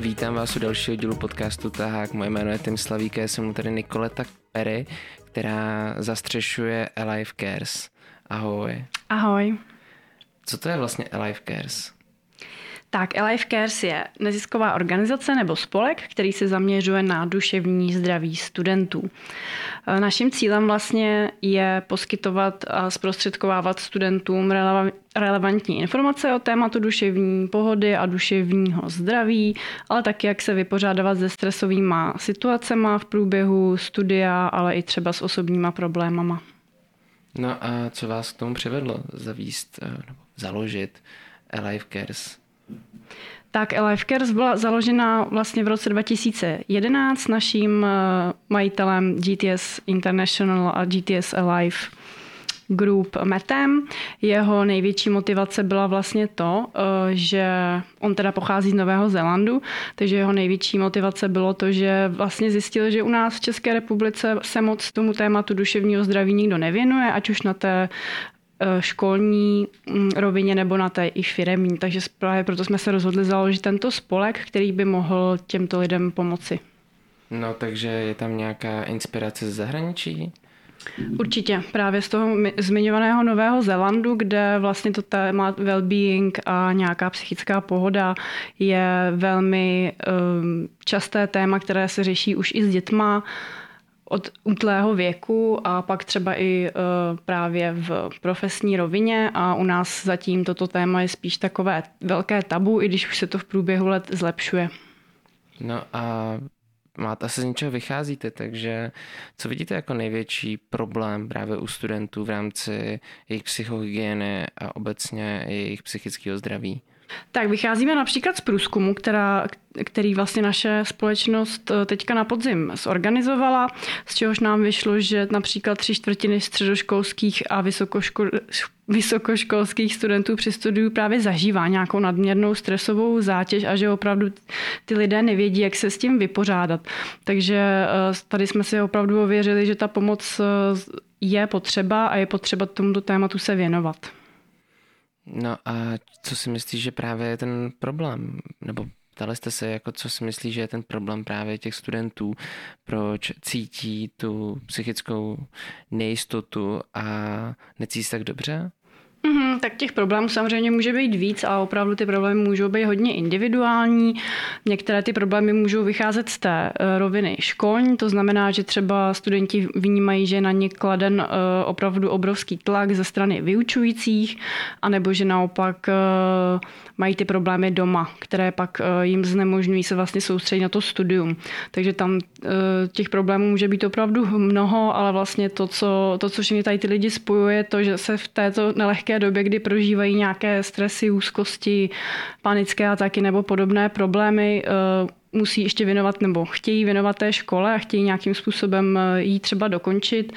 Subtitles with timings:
[0.00, 2.12] Vítám vás u dalšího dílu podcastu Tahák.
[2.12, 4.86] Moje jméno je Tim Slavík, já jsem tady Nikoleta Perry,
[5.24, 7.90] která zastřešuje Alive Cares.
[8.26, 8.84] Ahoj.
[9.08, 9.58] Ahoj.
[10.46, 11.92] Co to je vlastně Alive Cares?
[12.92, 19.10] Tak Alive Cares je nezisková organizace nebo spolek, který se zaměřuje na duševní zdraví studentů.
[19.86, 24.52] E, naším cílem vlastně je poskytovat a zprostředkovávat studentům
[25.16, 29.56] relevantní informace o tématu duševní pohody a duševního zdraví,
[29.88, 35.22] ale taky jak se vypořádávat se stresovými situacemi v průběhu studia, ale i třeba s
[35.22, 36.42] osobníma problémama.
[37.38, 41.02] No a co vás k tomu přivedlo zavíst e, nebo založit
[41.50, 42.39] Alive Cares?
[43.50, 50.84] Tak Alive Cares byla založena vlastně v roce 2011 naším eh, majitelem GTS International a
[50.84, 51.76] GTS Alive
[52.68, 53.86] Group Metem.
[54.22, 56.80] Jeho největší motivace byla vlastně to, eh,
[57.12, 57.46] že
[58.00, 59.62] on teda pochází z Nového Zélandu,
[59.94, 64.36] takže jeho největší motivace bylo to, že vlastně zjistil, že u nás v České republice
[64.42, 67.88] se moc tomu tématu duševního zdraví nikdo nevěnuje, ať už na té
[68.80, 71.78] školní mm, rovině nebo na té i firemní.
[71.78, 76.60] Takže právě proto jsme se rozhodli založit tento spolek, který by mohl těmto lidem pomoci.
[77.30, 80.32] No, takže je tam nějaká inspirace z zahraničí?
[81.18, 87.60] Určitě, právě z toho zmiňovaného Nového Zélandu, kde vlastně to téma well-being a nějaká psychická
[87.60, 88.14] pohoda
[88.58, 89.92] je velmi
[90.42, 93.24] um, časté téma, které se řeší už i s dětma
[94.10, 96.72] od útlého věku a pak třeba i e,
[97.24, 102.82] právě v profesní rovině a u nás zatím toto téma je spíš takové velké tabu,
[102.82, 104.68] i když už se to v průběhu let zlepšuje.
[105.60, 106.34] No a
[106.98, 108.92] máte se z něčeho vycházíte, takže
[109.38, 115.82] co vidíte jako největší problém právě u studentů v rámci jejich psychohygieny a obecně jejich
[115.82, 116.82] psychického zdraví?
[117.32, 119.46] Tak vycházíme například z průzkumu, která,
[119.84, 123.66] který vlastně naše společnost eh, teďka na podzim zorganizovala,
[124.06, 128.30] z čehož nám vyšlo, že například tři čtvrtiny středoškolských a vysokoškol,
[128.88, 134.26] vysokoškolských studentů při studiu právě zažívá nějakou nadměrnou stresovou zátěž a že opravdu
[134.84, 136.80] ty lidé nevědí, jak se s tím vypořádat.
[137.24, 137.86] Takže eh,
[138.28, 140.44] tady jsme si opravdu ověřili, že ta pomoc eh,
[141.20, 144.19] je potřeba a je potřeba tomuto tématu se věnovat.
[145.32, 145.74] No a
[146.22, 148.40] co si myslíš, že právě je ten problém?
[148.60, 152.32] Nebo ptali jste se, jako co si myslíš, že je ten problém právě těch studentů,
[152.84, 155.46] proč cítí tu psychickou
[155.90, 157.04] nejistotu a
[157.78, 158.72] necítí se tak dobře?
[159.26, 163.14] Mm-hmm, tak těch problémů samozřejmě může být víc a opravdu ty problémy můžou být hodně
[163.14, 164.14] individuální.
[164.66, 169.68] Některé ty problémy můžou vycházet z té uh, roviny školní, to znamená, že třeba studenti
[169.74, 171.26] vnímají, že na ně kladen uh,
[171.64, 174.36] opravdu obrovský tlak ze strany vyučujících,
[174.82, 176.60] anebo že naopak uh,
[176.98, 181.36] mají ty problémy doma, které pak jim znemožňují se vlastně soustředit na to studium.
[181.70, 182.18] Takže tam
[182.92, 186.86] těch problémů může být opravdu mnoho, ale vlastně to, co, to, co všechny tady ty
[186.86, 191.90] lidi spojuje, to, že se v této nelehké těžké době, kdy prožívají nějaké stresy, úzkosti,
[192.42, 194.70] panické ataky nebo podobné problémy, eh,
[195.32, 199.68] musí ještě věnovat nebo chtějí věnovat té škole a chtějí nějakým způsobem eh, jí třeba
[199.68, 200.32] dokončit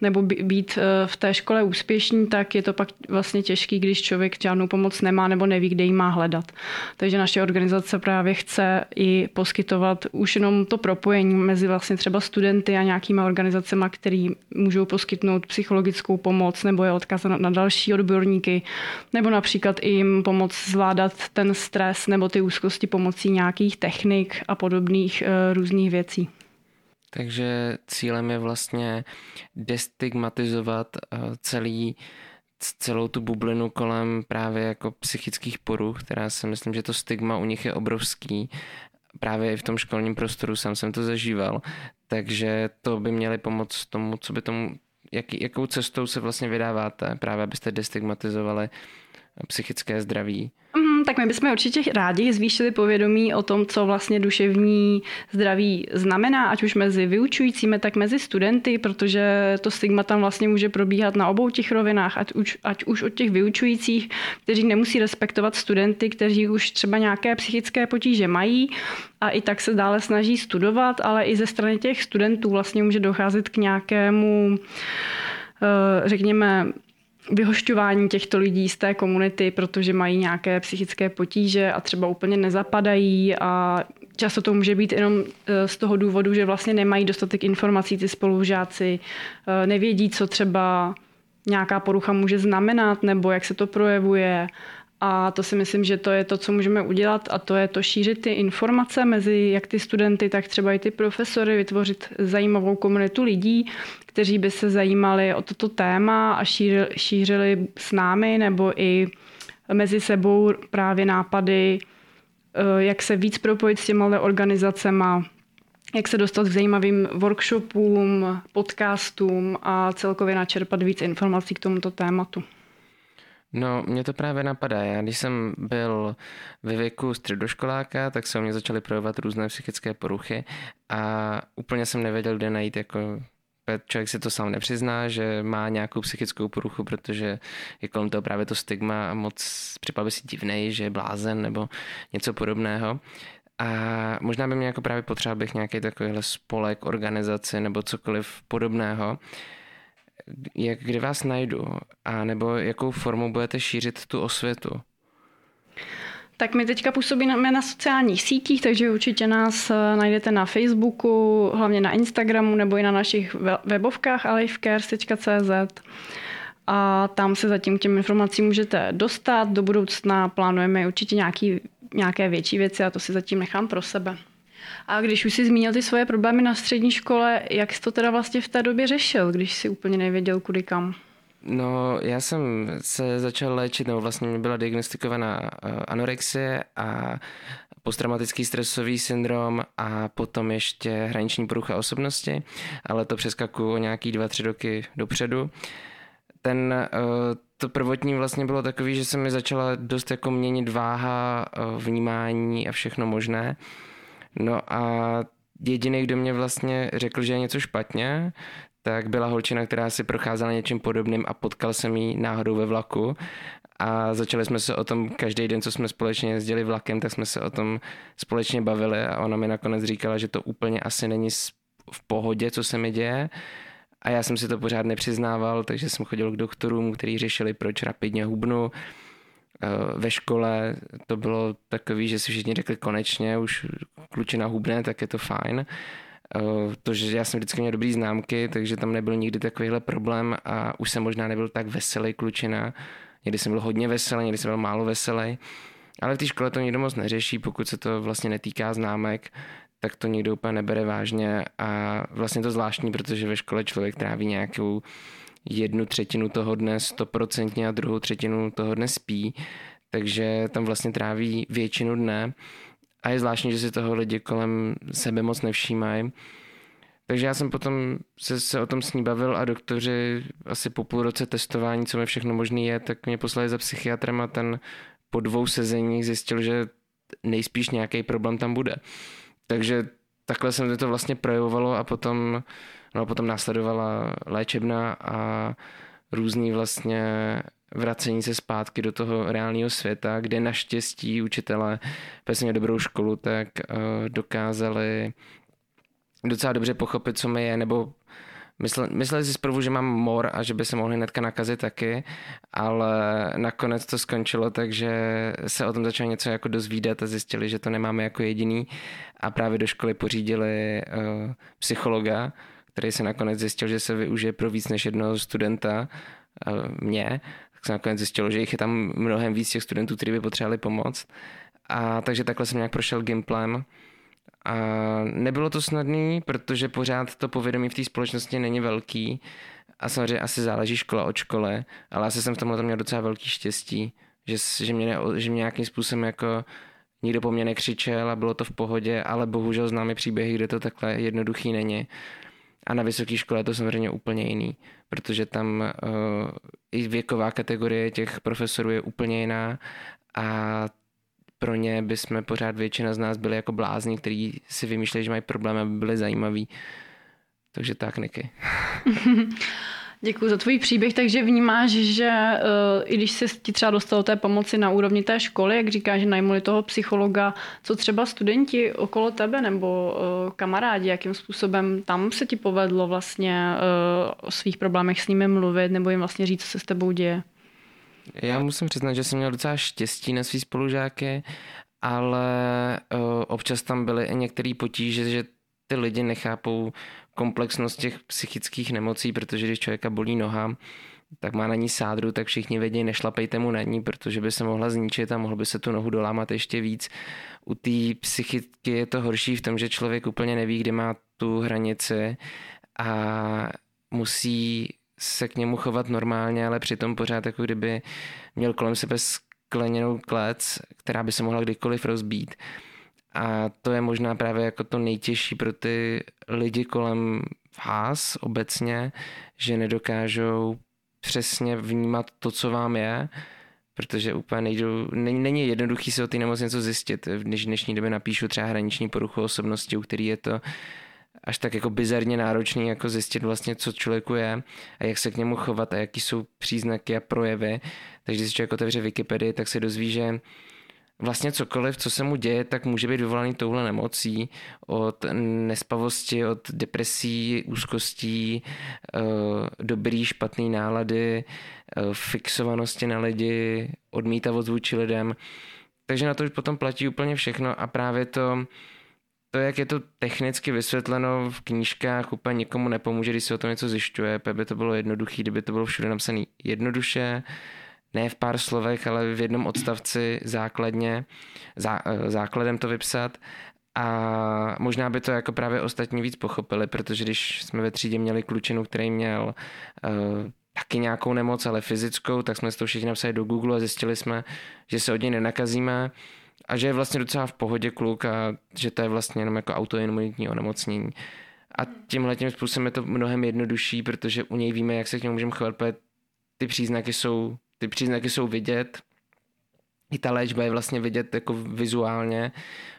[0.00, 4.42] nebo být eh, v té škole úspěšní, tak je to pak vlastně těžký, když člověk
[4.42, 6.52] žádnou pomoc nemá nebo neví, kde ji má hledat.
[6.96, 12.76] Takže naše organizace právě chce i poskytovat už jenom to propojení mezi vlastně třeba studenty
[12.76, 18.62] a nějakýma organizacemi, který můžou poskytnout psychologickou pomoc nebo je odkazat na další odborníky,
[19.12, 25.22] nebo například jim pomoct zvládat ten stres nebo ty úzkosti pomocí nějakých technik, a podobných
[25.26, 26.28] uh, různých věcí.
[27.10, 29.04] Takže cílem je vlastně
[29.56, 31.96] destigmatizovat uh, celý
[32.58, 37.44] celou tu bublinu kolem právě jako psychických poruch, která si myslím, že to stigma u
[37.44, 38.50] nich je obrovský.
[39.20, 41.62] Právě i v tom školním prostoru sám jsem to zažíval.
[42.06, 44.74] Takže to by měli pomoct tomu, co by tomu,
[45.12, 48.70] jaký, jakou cestou se vlastně vydáváte, právě abyste destigmatizovali
[49.46, 55.02] psychické zdraví Mm, tak my bychom určitě rádi zvýšili povědomí o tom, co vlastně duševní
[55.32, 60.68] zdraví znamená, ať už mezi vyučujícími, tak mezi studenty, protože to stigma tam vlastně může
[60.68, 64.08] probíhat na obou těch rovinách, ať už, ať už od těch vyučujících,
[64.42, 68.70] kteří nemusí respektovat studenty, kteří už třeba nějaké psychické potíže mají
[69.20, 73.00] a i tak se dále snaží studovat, ale i ze strany těch studentů vlastně může
[73.00, 74.58] docházet k nějakému
[75.62, 76.72] eh, řekněme,
[77.30, 83.36] vyhošťování těchto lidí z té komunity, protože mají nějaké psychické potíže a třeba úplně nezapadají
[83.40, 83.84] a
[84.16, 88.08] často to může být jenom e, z toho důvodu, že vlastně nemají dostatek informací ty
[88.08, 89.00] spolužáci,
[89.46, 90.94] e, nevědí, co třeba
[91.46, 94.46] nějaká porucha může znamenat nebo jak se to projevuje
[95.00, 97.82] A to si myslím, že to je to, co můžeme udělat a to je to
[97.82, 103.22] šířit ty informace mezi jak ty studenty, tak třeba i ty profesory, vytvořit zajímavou komunitu
[103.22, 103.70] lidí,
[104.06, 109.06] kteří by se zajímali o toto téma a šířili, šířili s námi nebo i
[109.72, 111.78] mezi sebou právě nápady,
[112.54, 115.04] eh, jak se víc propojit s těma organizacemi,
[115.94, 122.42] jak se dostat k zajímavým workshopům, podcastům a celkově načerpat víc informací k tomuto tématu.
[123.52, 124.82] No, mě to právě napadá.
[124.82, 126.16] Já když jsem byl
[126.62, 130.44] ve věku středoškoláka, tak se o mě začaly projevovat různé psychické poruchy
[130.88, 133.22] a úplně jsem nevěděl, kde najít jako
[133.86, 137.38] člověk si to sám nepřizná, že má nějakou psychickou poruchu, protože
[137.82, 141.68] je kolem toho právě to stigma a moc připadá si divnej, že je blázen nebo
[142.12, 143.00] něco podobného.
[143.58, 143.72] A
[144.20, 149.18] možná by mě jako právě potřeboval bych nějaký takovýhle spolek, organizaci nebo cokoliv podobného,
[150.54, 151.64] jak, kde vás najdu
[152.04, 154.80] a nebo jakou formou budete šířit tu osvětu?
[156.36, 161.80] Tak my teďka působíme na sociálních sítích, takže určitě nás eh, najdete na Facebooku, hlavně
[161.80, 165.50] na Instagramu nebo i na našich webovkách alifcares.cz
[166.66, 169.48] a tam se zatím k těm informacím můžete dostat.
[169.48, 171.60] Do budoucna plánujeme určitě nějaký,
[171.94, 174.18] nějaké větší věci a to si zatím nechám pro sebe.
[174.86, 178.10] A když už si zmínil ty svoje problémy na střední škole, jak jsi to teda
[178.10, 180.94] vlastně v té době řešil, když si úplně nevěděl kudy kam?
[181.42, 187.16] No, já jsem se začal léčit, nebo vlastně mi byla diagnostikovaná eh, anorexie a
[187.82, 192.42] posttraumatický stresový syndrom a potom ještě hraniční porucha osobnosti,
[192.86, 195.50] ale to přeskakuju o nějaký dva, tři roky dopředu.
[196.42, 196.88] Ten, eh,
[197.56, 202.68] to prvotní vlastně bylo takový, že se mi začala dost jako měnit váha, eh, vnímání
[202.68, 203.56] a všechno možné.
[204.38, 205.24] No a
[205.66, 208.32] jediný, kdo mě vlastně řekl, že je něco špatně,
[208.82, 213.16] tak byla holčina, která si procházela něčím podobným a potkal jsem ji náhodou ve vlaku
[213.78, 217.26] a začali jsme se o tom každý den, co jsme společně jezdili vlakem, tak jsme
[217.26, 217.80] se o tom
[218.16, 221.28] společně bavili a ona mi nakonec říkala, že to úplně asi není
[221.92, 223.30] v pohodě, co se mi děje.
[224.02, 227.82] A já jsem si to pořád nepřiznával, takže jsem chodil k doktorům, kteří řešili, proč
[227.82, 228.70] rapidně hubnu.
[229.62, 229.68] Eh,
[229.98, 230.76] ve škole
[231.06, 233.66] to bylo takový, že si všichni řekli konečně, už
[234.10, 235.66] klučina hubne, tak je to fajn.
[236.36, 236.40] Eh,
[236.82, 240.80] to, že já jsem vždycky měl dobrý známky, takže tam nebyl nikdy takovýhle problém a
[240.80, 242.74] už jsem možná nebyl tak veselý klučina.
[243.24, 245.38] Někdy jsem byl hodně veselý, někdy jsem byl málo veselý.
[246.02, 249.30] Ale v té škole to nikdo moc neřeší, pokud se to vlastně netýká známek,
[249.80, 254.26] tak to nikdo úplně nebere vážně a vlastně to zvláštní, protože ve škole člověk tráví
[254.26, 254.82] nějakou
[255.50, 259.34] jednu třetinu toho dne stoprocentně a druhou třetinu toho dne spí,
[259.90, 262.34] takže tam vlastně tráví většinu dne
[263.02, 266.12] a je zvláštní, že si toho lidi kolem sebe moc nevšímají.
[267.06, 270.84] Takže já jsem potom se, se o tom s ní bavil a doktoři asi po
[270.84, 274.60] půl roce testování, co mi všechno možný je, tak mě poslali za psychiatrem a ten
[275.10, 276.66] po dvou sezeních zjistil, že
[277.22, 278.76] nejspíš nějaký problém tam bude.
[279.46, 279.88] Takže
[280.26, 282.42] takhle se to vlastně projevovalo a potom,
[282.94, 285.52] no a potom následovala léčebna a
[286.12, 287.02] různý vlastně
[287.74, 291.78] vracení se zpátky do toho reálného světa, kde naštěstí učitelé,
[292.24, 295.12] přesně dobrou školu, tak uh, dokázali
[296.24, 297.92] docela dobře pochopit, co mi je, nebo
[298.62, 302.04] Myslel, mysleli si zprvu, že mám mor a že by se mohli hnedka nakazit taky,
[302.52, 302.92] ale
[303.36, 304.92] nakonec to skončilo tak, že
[305.46, 308.66] se o tom začali něco jako dozvídat a zjistili, že to nemáme jako jediný
[309.20, 312.32] a právě do školy pořídili uh, psychologa,
[312.78, 315.88] který se nakonec zjistil, že se využije pro víc než jednoho studenta,
[316.46, 317.20] uh, mě,
[317.52, 320.58] tak se nakonec zjistilo, že jich je tam mnohem víc těch studentů, kteří by potřebovali
[320.58, 321.08] pomoct.
[321.68, 323.64] A takže takhle jsem nějak prošel Gimplem
[324.44, 324.54] a
[325.04, 329.20] nebylo to snadné, protože pořád to povědomí v té společnosti není velký
[329.80, 333.28] a samozřejmě asi záleží škola od škole, ale asi jsem v tomhle měl docela velký
[333.28, 333.92] štěstí,
[334.28, 336.44] že, že, mě, že mě nějakým způsobem jako
[337.02, 340.60] nikdo po mně nekřičel a bylo to v pohodě, ale bohužel známe příběhy, kde to
[340.60, 341.88] takhle jednoduchý není.
[342.68, 344.56] A na vysoké škole je to samozřejmě úplně jiný,
[344.88, 345.90] protože tam uh,
[346.72, 349.58] i věková kategorie těch profesorů je úplně jiná
[350.16, 350.66] a
[351.38, 355.10] pro ně by jsme pořád většina z nás byli jako blázni, kteří si vymýšlejí, že
[355.10, 356.48] mají problémy, aby byli zajímaví.
[357.52, 358.30] Takže tak, Niky.
[360.00, 364.16] Děkuji za tvůj příběh, takže vnímáš, že uh, i když se ti třeba dostalo té
[364.16, 369.10] pomoci na úrovni té školy, jak říkáš, že najmuli toho psychologa, co třeba studenti okolo
[369.10, 375.00] tebe nebo uh, kamarádi, jakým způsobem tam se ti povedlo vlastně uh, o svých problémech
[375.00, 377.22] s nimi mluvit nebo jim vlastně říct, co se s tebou děje?
[378.22, 381.22] Já musím přiznat, že jsem měl docela štěstí na svý spolužáky,
[381.82, 382.26] ale
[382.94, 385.24] uh, občas tam byly i některé potíže, že
[385.66, 386.72] ty lidi nechápou
[387.18, 390.56] komplexnost těch psychických nemocí, protože když člověka bolí noha,
[391.20, 394.44] tak má na ní sádru, tak všichni vědí, nešlapejte mu na ní, protože by se
[394.44, 396.88] mohla zničit a mohl by se tu nohu dolámat ještě víc.
[397.44, 401.40] U té psychiky je to horší v tom, že člověk úplně neví, kde má tu
[401.40, 402.16] hranici
[402.78, 402.92] a
[403.90, 407.82] musí se k němu chovat normálně, ale přitom pořád jako kdyby
[408.36, 412.34] měl kolem sebe skleněnou klec, která by se mohla kdykoliv rozbít.
[413.18, 417.22] A to je možná právě jako to nejtěžší pro ty lidi kolem
[417.66, 418.92] vás obecně,
[419.36, 420.58] že nedokážou
[421.00, 423.08] přesně vnímat to, co vám je,
[423.74, 427.06] protože úplně nejdu, není, není jednoduchý si o té nemoci něco zjistit.
[427.06, 430.40] V dnešní době napíšu třeba hraniční poruchu osobnosti, u který je to
[431.24, 434.42] až tak jako bizarně náročný jako zjistit vlastně, co člověku je
[434.80, 437.60] a jak se k němu chovat a jaký jsou příznaky a projevy.
[438.04, 440.20] Takže když si člověk otevře Wikipedii, tak se dozví, že
[441.02, 444.28] vlastně cokoliv, co se mu děje, tak může být vyvolaný touhle nemocí,
[444.66, 448.42] od nespavosti, od depresí, úzkostí,
[448.94, 449.00] eh,
[449.62, 455.16] dobrý, špatný nálady, eh, fixovanosti na lidi, odmítavost vůči lidem.
[455.86, 458.44] Takže na to už potom platí úplně všechno a právě to,
[459.30, 463.50] to, jak je to technicky vysvětleno v knížkách, úplně nikomu nepomůže, když se o tom
[463.50, 464.20] něco zjišťuje.
[464.32, 467.22] By to bylo jednoduché, kdyby to bylo všude napsané jednoduše,
[467.94, 471.04] ne v pár slovech, ale v jednom odstavci základně,
[471.56, 473.18] zá, eh, základem to vypsat
[473.78, 478.22] a možná by to jako právě ostatní víc pochopili, protože když jsme ve třídě měli
[478.22, 479.34] klučinu, který měl
[479.84, 483.96] uh, taky nějakou nemoc, ale fyzickou, tak jsme to všichni napsali do Google a zjistili
[483.96, 484.24] jsme,
[484.66, 485.90] že se od něj nenakazíme
[486.48, 489.54] a že je vlastně docela v pohodě kluk a že to je vlastně jenom jako
[489.54, 490.90] autoimunitní onemocnění.
[491.58, 495.02] A tímhle tím způsobem je to mnohem jednodušší, protože u něj víme, jak se k
[495.02, 495.54] němu můžeme chovat,
[496.38, 498.78] ty příznaky jsou ty příznaky jsou vidět,
[499.90, 502.32] i ta léčba je vlastně vidět jako vizuálně.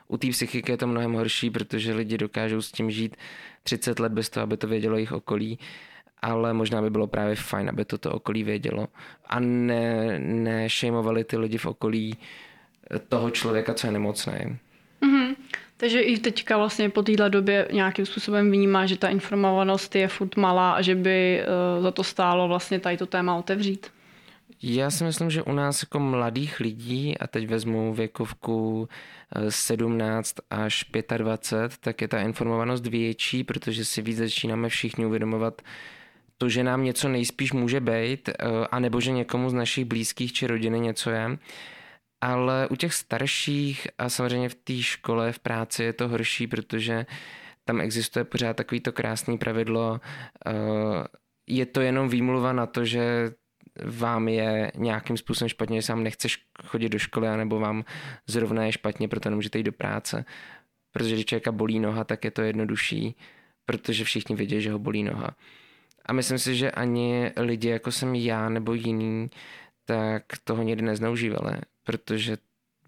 [0.08, 3.18] U té psychiky je to mnohem horší, protože lidi dokážou s tím žít
[3.64, 5.60] 30 let bez toho, aby to vědělo jejich okolí
[6.22, 8.88] ale možná by bylo právě fajn, aby to to okolí vědělo
[9.26, 12.18] a ne, nešejmovali ty lidi v okolí
[13.10, 14.34] toho člověka, co je nemocný.
[15.02, 15.36] Mm-hmm.
[15.78, 20.36] Takže i teďka vlastně po téhle době nějakým způsobem vnímá, že ta informovanost je furt
[20.36, 21.42] malá a že by
[21.78, 23.88] uh, za to stálo vlastně tady to téma otevřít.
[24.62, 28.90] Já si myslím, že u nás jako mladých lidí, a teď vezmu věkovku
[29.50, 30.86] 17 eh, až
[31.18, 35.62] 25, tak je ta informovanost větší, protože si víc začínáme všichni uvědomovat
[36.38, 38.34] to, že nám něco nejspíš může být, eh,
[38.72, 41.38] anebo že někomu z našich blízkých či rodiny něco je.
[42.22, 47.06] Ale u těch starších a samozřejmě v té škole, v práci je to horší, protože
[47.66, 50.00] tam existuje pořád takovýto krásný pravidlo,
[50.48, 50.52] eh,
[51.48, 53.32] je to jenom výmluva na to, že
[53.86, 57.86] vám je nějakým způsobem špatně, že sám nechceš chodit do školy, nebo vám
[58.28, 60.26] zrovna je špatně, proto nemůžete jít do práce.
[60.92, 63.16] Protože když člověka bolí noha, tak je to jednodušší,
[63.66, 65.36] protože všichni vědí, že ho bolí noha.
[66.06, 69.30] A myslím si, že ani lidi, jako jsem já nebo jiný,
[69.86, 72.38] tak toho někdy nezneužívali, protože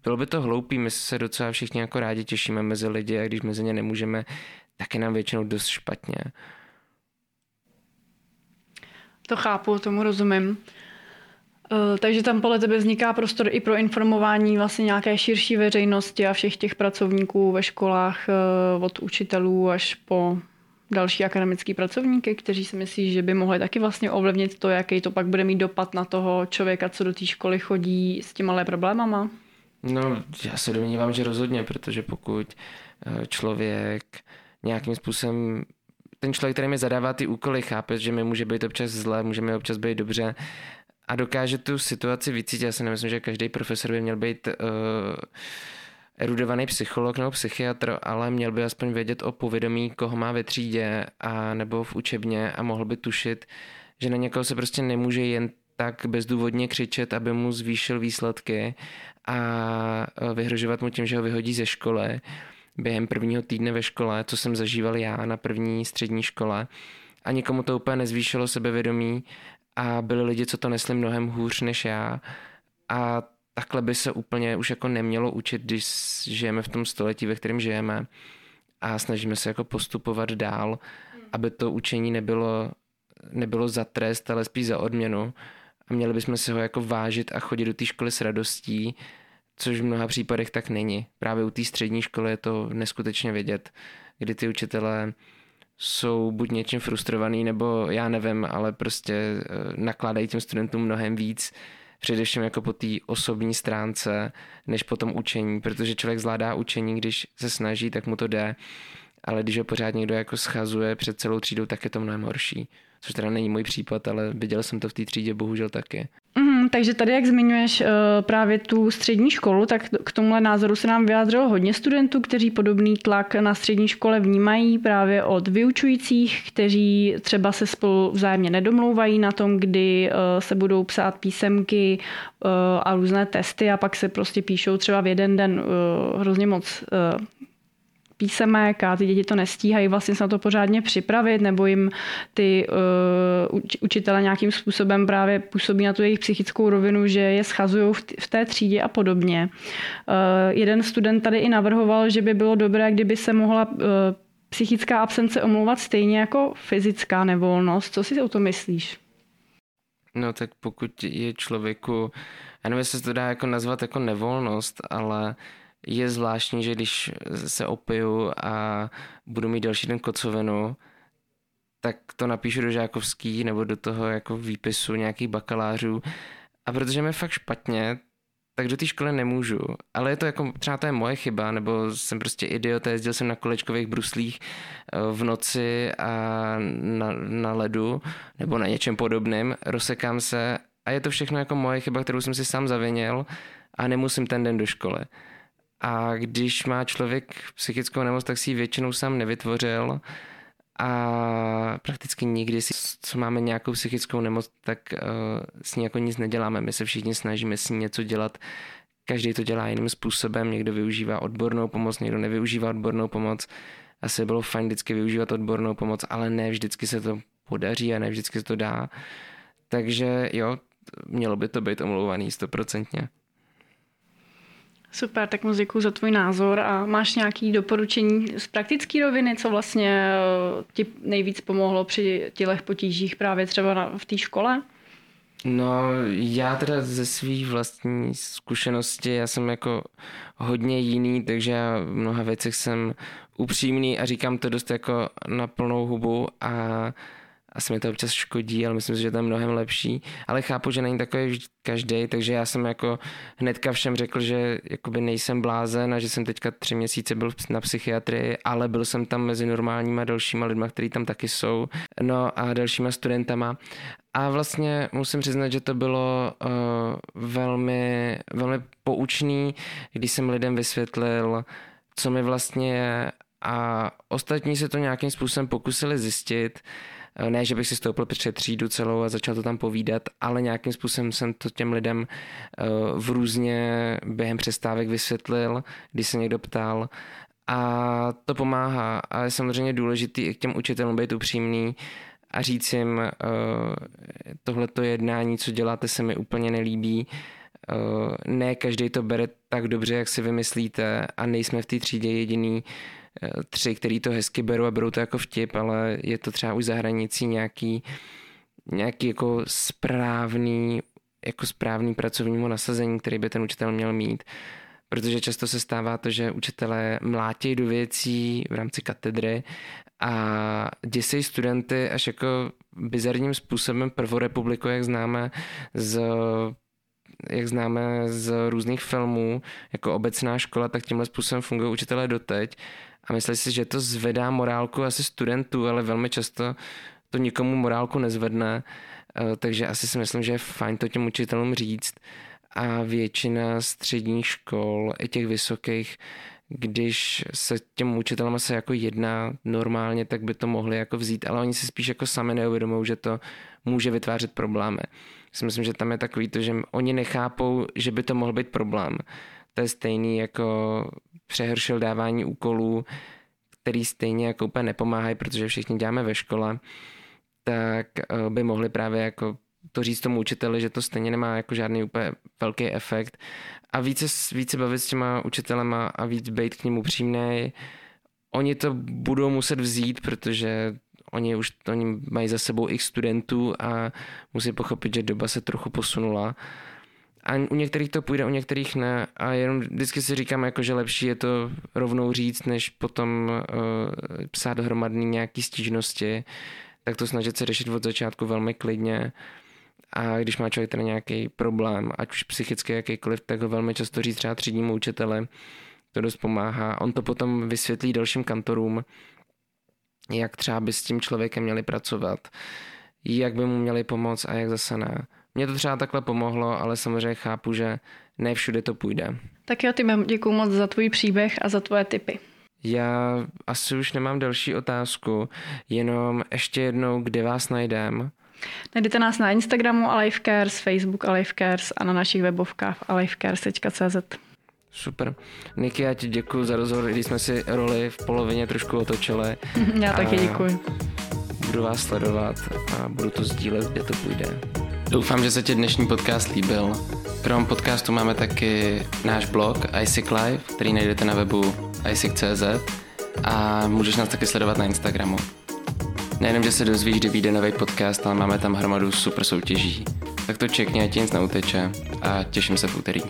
[0.02, 3.42] bylo by to hloupý, my se docela všichni jako rádi těšíme mezi lidi a když
[3.42, 4.24] mezi ně nemůžeme,
[4.76, 6.16] tak je nám většinou dost špatně.
[9.32, 10.58] To chápu, tomu rozumím.
[11.72, 16.32] Eh, takže tam podle tebe vzniká prostor i pro informování vlastně nějaké širší veřejnosti a
[16.32, 18.32] všech těch pracovníků ve školách eh,
[18.80, 20.38] od učitelů až po
[20.90, 25.10] další akademický pracovníky, kteří si myslí, že by mohli taky vlastně ovlivnit to, jaký to
[25.10, 29.30] pak bude mít dopad na toho člověka, co do té školy chodí s těma problémama?
[29.82, 32.46] No, já se domnívám, že rozhodně, protože pokud
[33.06, 34.04] eh, člověk
[34.62, 35.64] nějakým způsobem
[36.22, 39.40] ten člověk, který mi zadává ty úkoly, chápe, že mi může být občas zle, může
[39.40, 40.34] mi občas být dobře
[41.08, 42.66] a dokáže tu situaci vycítit.
[42.66, 44.54] Já si nemyslím, že každý profesor by měl být uh,
[46.18, 51.06] erudovaný psycholog nebo psychiatr, ale měl by aspoň vědět o povědomí, koho má ve třídě
[51.20, 53.46] a nebo v učebně a mohl by tušit,
[53.98, 58.74] že na někoho se prostě nemůže jen tak bezdůvodně křičet, aby mu zvýšil výsledky
[59.26, 59.38] a
[60.06, 62.20] eh, vyhrožovat mu tím, že ho vyhodí ze školy
[62.78, 66.68] během prvního týdne ve škole, co jsem zažíval já na první střední škole.
[67.24, 69.24] A nikomu to úplně nezvýšilo sebevědomí
[69.76, 72.20] a byli lidi, co to nesli mnohem hůř než já.
[72.88, 73.22] A
[73.54, 75.86] takhle by se úplně už jako nemělo učit, když
[76.22, 78.06] žijeme v tom století, ve kterém žijeme
[78.80, 80.78] a snažíme se jako postupovat dál,
[81.32, 82.72] aby to učení nebylo,
[83.30, 85.34] nebylo za trest, ale spíš za odměnu
[85.88, 88.94] a měli bychom si ho jako vážit a chodit do té školy s radostí,
[89.62, 91.06] což v mnoha případech tak není.
[91.18, 93.70] Právě u té střední školy je to neskutečně vidět,
[94.18, 95.12] kdy ty učitelé
[95.78, 99.44] jsou buď něčím frustrovaný, nebo já nevím, ale prostě eh,
[99.76, 101.52] nakládají těm studentům mnohem víc,
[102.00, 104.32] především jako po té osobní stránce,
[104.66, 108.56] než po tom učení, protože člověk zvládá učení, když se snaží, tak mu to jde,
[109.24, 112.68] ale když ho pořád někdo jako schazuje před celou třídou, tak je to mnohem horší.
[113.00, 116.08] Což teda není můj případ, ale viděl jsem to v té třídě bohužel taky.
[116.72, 117.86] Takže tady, jak zmiňuješ uh,
[118.20, 122.96] právě tu střední školu, tak k tomuhle názoru se nám vyjádřilo hodně studentů, kteří podobný
[122.96, 129.32] tlak na střední škole vnímají právě od vyučujících, kteří třeba se spolu vzájemně nedomlouvají na
[129.32, 131.98] tom, kdy uh, se budou psát písemky
[132.44, 132.50] uh,
[132.84, 135.62] a různé testy a pak se prostě píšou třeba v jeden den
[136.18, 136.84] hrozně moc
[138.22, 141.90] písemek a ty děti to nestíhají vlastně se na to pořádně připravit, nebo jim
[142.34, 142.66] ty
[143.52, 148.26] uh, učitele nějakým způsobem právě působí na tu jejich psychickou rovinu, že je schazují v,
[148.28, 149.48] té třídě a podobně.
[149.50, 153.78] Uh, jeden student tady i navrhoval, že by bylo dobré, kdyby se mohla uh,
[154.48, 157.94] psychická absence omlouvat stejně jako fyzická nevolnost.
[157.94, 158.98] Co si o to myslíš?
[160.14, 162.12] No tak pokud je člověku,
[162.64, 165.34] já nevím, jestli se to dá jako nazvat jako nevolnost, ale
[165.86, 167.10] je zvláštní, že když
[167.46, 168.90] se opiju a
[169.26, 170.76] budu mít další den kocovinu,
[171.80, 176.02] tak to napíšu do žákovský nebo do toho jako výpisu nějakých bakalářů.
[176.66, 177.98] A protože mi fakt špatně,
[178.54, 179.58] tak do té školy nemůžu.
[179.94, 183.28] Ale je to jako, třeba to je moje chyba, nebo jsem prostě idiot, jezdil jsem
[183.28, 186.08] na kolečkových bruslích eh, v noci a
[186.80, 188.02] na, na ledu,
[188.38, 192.34] nebo na něčem podobném, rozsekám se a je to všechno jako moje chyba, kterou jsem
[192.34, 193.26] si sám zavinil
[193.78, 195.04] a nemusím ten den do školy.
[195.84, 200.00] A když má člověk psychickou nemoc, tak si ji většinou sám nevytvořil
[200.78, 204.98] a prakticky nikdy si, co máme nějakou psychickou nemoc, tak uh,
[205.62, 206.60] s ní jako nic neděláme.
[206.60, 208.38] My se všichni snažíme s ní něco dělat.
[209.04, 210.50] Každý to dělá jiným způsobem.
[210.50, 213.46] Někdo využívá odbornou pomoc, někdo nevyužívá odbornou pomoc.
[214.02, 218.10] Asi bylo fajn vždycky využívat odbornou pomoc, ale ne vždycky se to podaří a ne
[218.10, 218.90] vždycky se to dá.
[219.68, 220.58] Takže jo,
[221.06, 223.08] mělo by to být omlouvaný stoprocentně.
[224.92, 229.50] Super, tak moc děkuji za tvůj názor a máš nějaké doporučení z praktické roviny, co
[229.50, 230.12] vlastně
[230.60, 234.62] eh, ti nejvíc pomohlo při těchto potížích právě třeba na, v té škole?
[235.44, 239.84] No, já teda ze svých vlastní zkušenosti, já jsem jako
[240.36, 242.94] hodně jiný, takže já v mnoha věcech jsem
[243.36, 246.92] upřímný a říkám to dost jako na plnou hubu a
[247.52, 250.02] asi mi to občas škodí, ale myslím si, že to je mnohem lepší.
[250.26, 252.98] Ale chápu, že není takový každý, takže já jsem jako
[253.36, 257.60] hnedka všem řekl, že jakoby nejsem blázen a že jsem teďka tři měsíce byl na
[257.60, 261.66] psychiatrii, ale byl jsem tam mezi normálníma dalšíma lidma, kteří tam taky jsou,
[262.02, 263.58] no a dalšíma studentama.
[264.14, 266.50] A vlastně musím přiznat, že to bylo uh,
[267.14, 269.54] velmi, velmi poučný,
[269.92, 271.44] když jsem lidem vysvětlil,
[271.96, 273.12] co mi vlastně je
[273.42, 276.60] a ostatní se to nějakým způsobem pokusili zjistit,
[277.28, 280.72] ne, že bych si stoupil před třídu celou a začal to tam povídat, ale nějakým
[280.72, 282.06] způsobem jsem to těm lidem
[282.58, 282.64] eh,
[282.96, 286.88] v různě během přestávek vysvětlil, když se někdo ptal.
[287.46, 288.98] A to pomáhá.
[289.10, 291.76] A je samozřejmě důležitý i k těm učitelům být upřímný
[292.30, 293.10] a říct jim, eh,
[294.44, 297.06] tohleto jednání, co děláte, se mi úplně nelíbí.
[298.26, 302.64] Ne každý to bere tak dobře, jak si vymyslíte a nejsme v té třídě jediný,
[302.64, 303.01] Eh,
[303.50, 306.64] tři, který to hezky berou a berou to jako vtip, ale je to třeba už
[306.64, 307.82] za hranicí nějaký,
[308.72, 310.82] nějaký jako správný,
[311.26, 314.24] jako správný pracovnímu nasazení, který by ten učitel měl mít.
[314.88, 319.42] Protože často se stává to, že učitelé mlátějí do věcí v rámci katedry
[320.00, 322.26] a děsí studenty až jako
[322.72, 325.30] bizarním způsobem prvorepubliku, jak známe
[325.74, 326.00] z
[327.30, 332.56] jak známe z různých filmů, jako obecná škola, tak tímhle způsobem fungují učitelé doteď
[333.04, 336.56] a myslí si, že to zvedá morálku asi studentů, ale velmi často
[337.10, 341.54] to nikomu morálku nezvedne, eh, takže asi si myslím, že je fajn to těm učitelům
[341.54, 341.94] říct
[342.50, 345.98] a většina středních škol, i těch vysokých,
[346.48, 351.40] když se těm učitelům se jako jedná normálně, tak by to mohli jako vzít, ale
[351.40, 353.20] oni si spíš jako sami neuvědomují, že to
[353.64, 354.78] může vytvářet problémy.
[355.44, 358.98] Myslím, že tam je takový to, že oni nechápou, že by to mohl být problém.
[359.54, 360.90] To je stejný jako
[361.26, 362.84] přehršil dávání úkolů,
[363.62, 366.58] který stejně jako úplně nepomáhají, protože všichni děláme ve škole,
[367.44, 369.36] tak eh, by mohli právě jako
[369.72, 373.18] to říct tomu učiteli, že to stejně nemá jako žádný úplně velký efekt
[373.70, 377.52] a více, více bavit s těma učitelema a víc být k ním upřímný.
[378.34, 380.76] Oni to budou muset vzít, protože
[381.12, 383.92] oni už oni mají za sebou x studentů a
[384.34, 386.36] musí pochopit, že doba se trochu posunula
[387.22, 389.06] a u některých to půjde, u některých ne.
[389.16, 394.26] A jenom vždycky si říkám, jako, že lepší je to rovnou říct, než potom uh,
[394.30, 396.24] psát hromadný nějaký stížnosti.
[396.84, 399.12] Tak to snažit se řešit od začátku velmi klidně.
[399.92, 404.02] A když má člověk teda nějaký problém, ať už psychicky jakýkoliv, tak ho velmi často
[404.02, 405.26] říct třeba třídnímu učiteli.
[405.92, 406.80] To dost pomáhá.
[406.80, 408.84] On to potom vysvětlí dalším kantorům
[410.10, 412.28] jak třeba by s tím člověkem měli pracovat,
[413.04, 415.06] jak by mu měli pomoct a jak zase ne.
[415.34, 417.78] Mně to třeba takhle pomohlo, ale samozřejmě chápu, že
[418.18, 419.16] ne všude to půjde.
[419.44, 422.18] Tak jo, ty děkuji moc za tvůj příběh a za tvoje tipy.
[422.64, 423.16] Já
[423.46, 425.28] asi už nemám další otázku,
[425.68, 428.10] jenom ještě jednou, kde vás najdem?
[428.74, 433.96] Najdete nás na Instagramu Alifecares, Facebook Alifecares a na našich webovkách alifecares.cz.
[434.70, 435.14] Super.
[435.56, 439.36] Niky, já ti děkuji za rozhovor, když jsme si roli v polovině trošku otočili.
[439.80, 440.58] Já taky děkuji.
[441.46, 442.36] Budu vás sledovat
[442.78, 444.40] a budu to sdílet, kde to půjde.
[444.92, 446.72] Doufám, že se ti dnešní podcast líbil.
[447.22, 451.54] Krom podcastu máme taky náš blog iSick Live, který najdete na webu
[451.92, 452.42] iSick.cz
[453.24, 455.16] a můžeš nás taky sledovat na Instagramu.
[456.20, 459.84] Nejenom, že se dozvíš, kdy vyjde nový podcast, ale máme tam hromadu super soutěží.
[460.26, 461.70] Tak to čekně, ať ti nic neuteče
[462.02, 463.00] a těším se v úterý.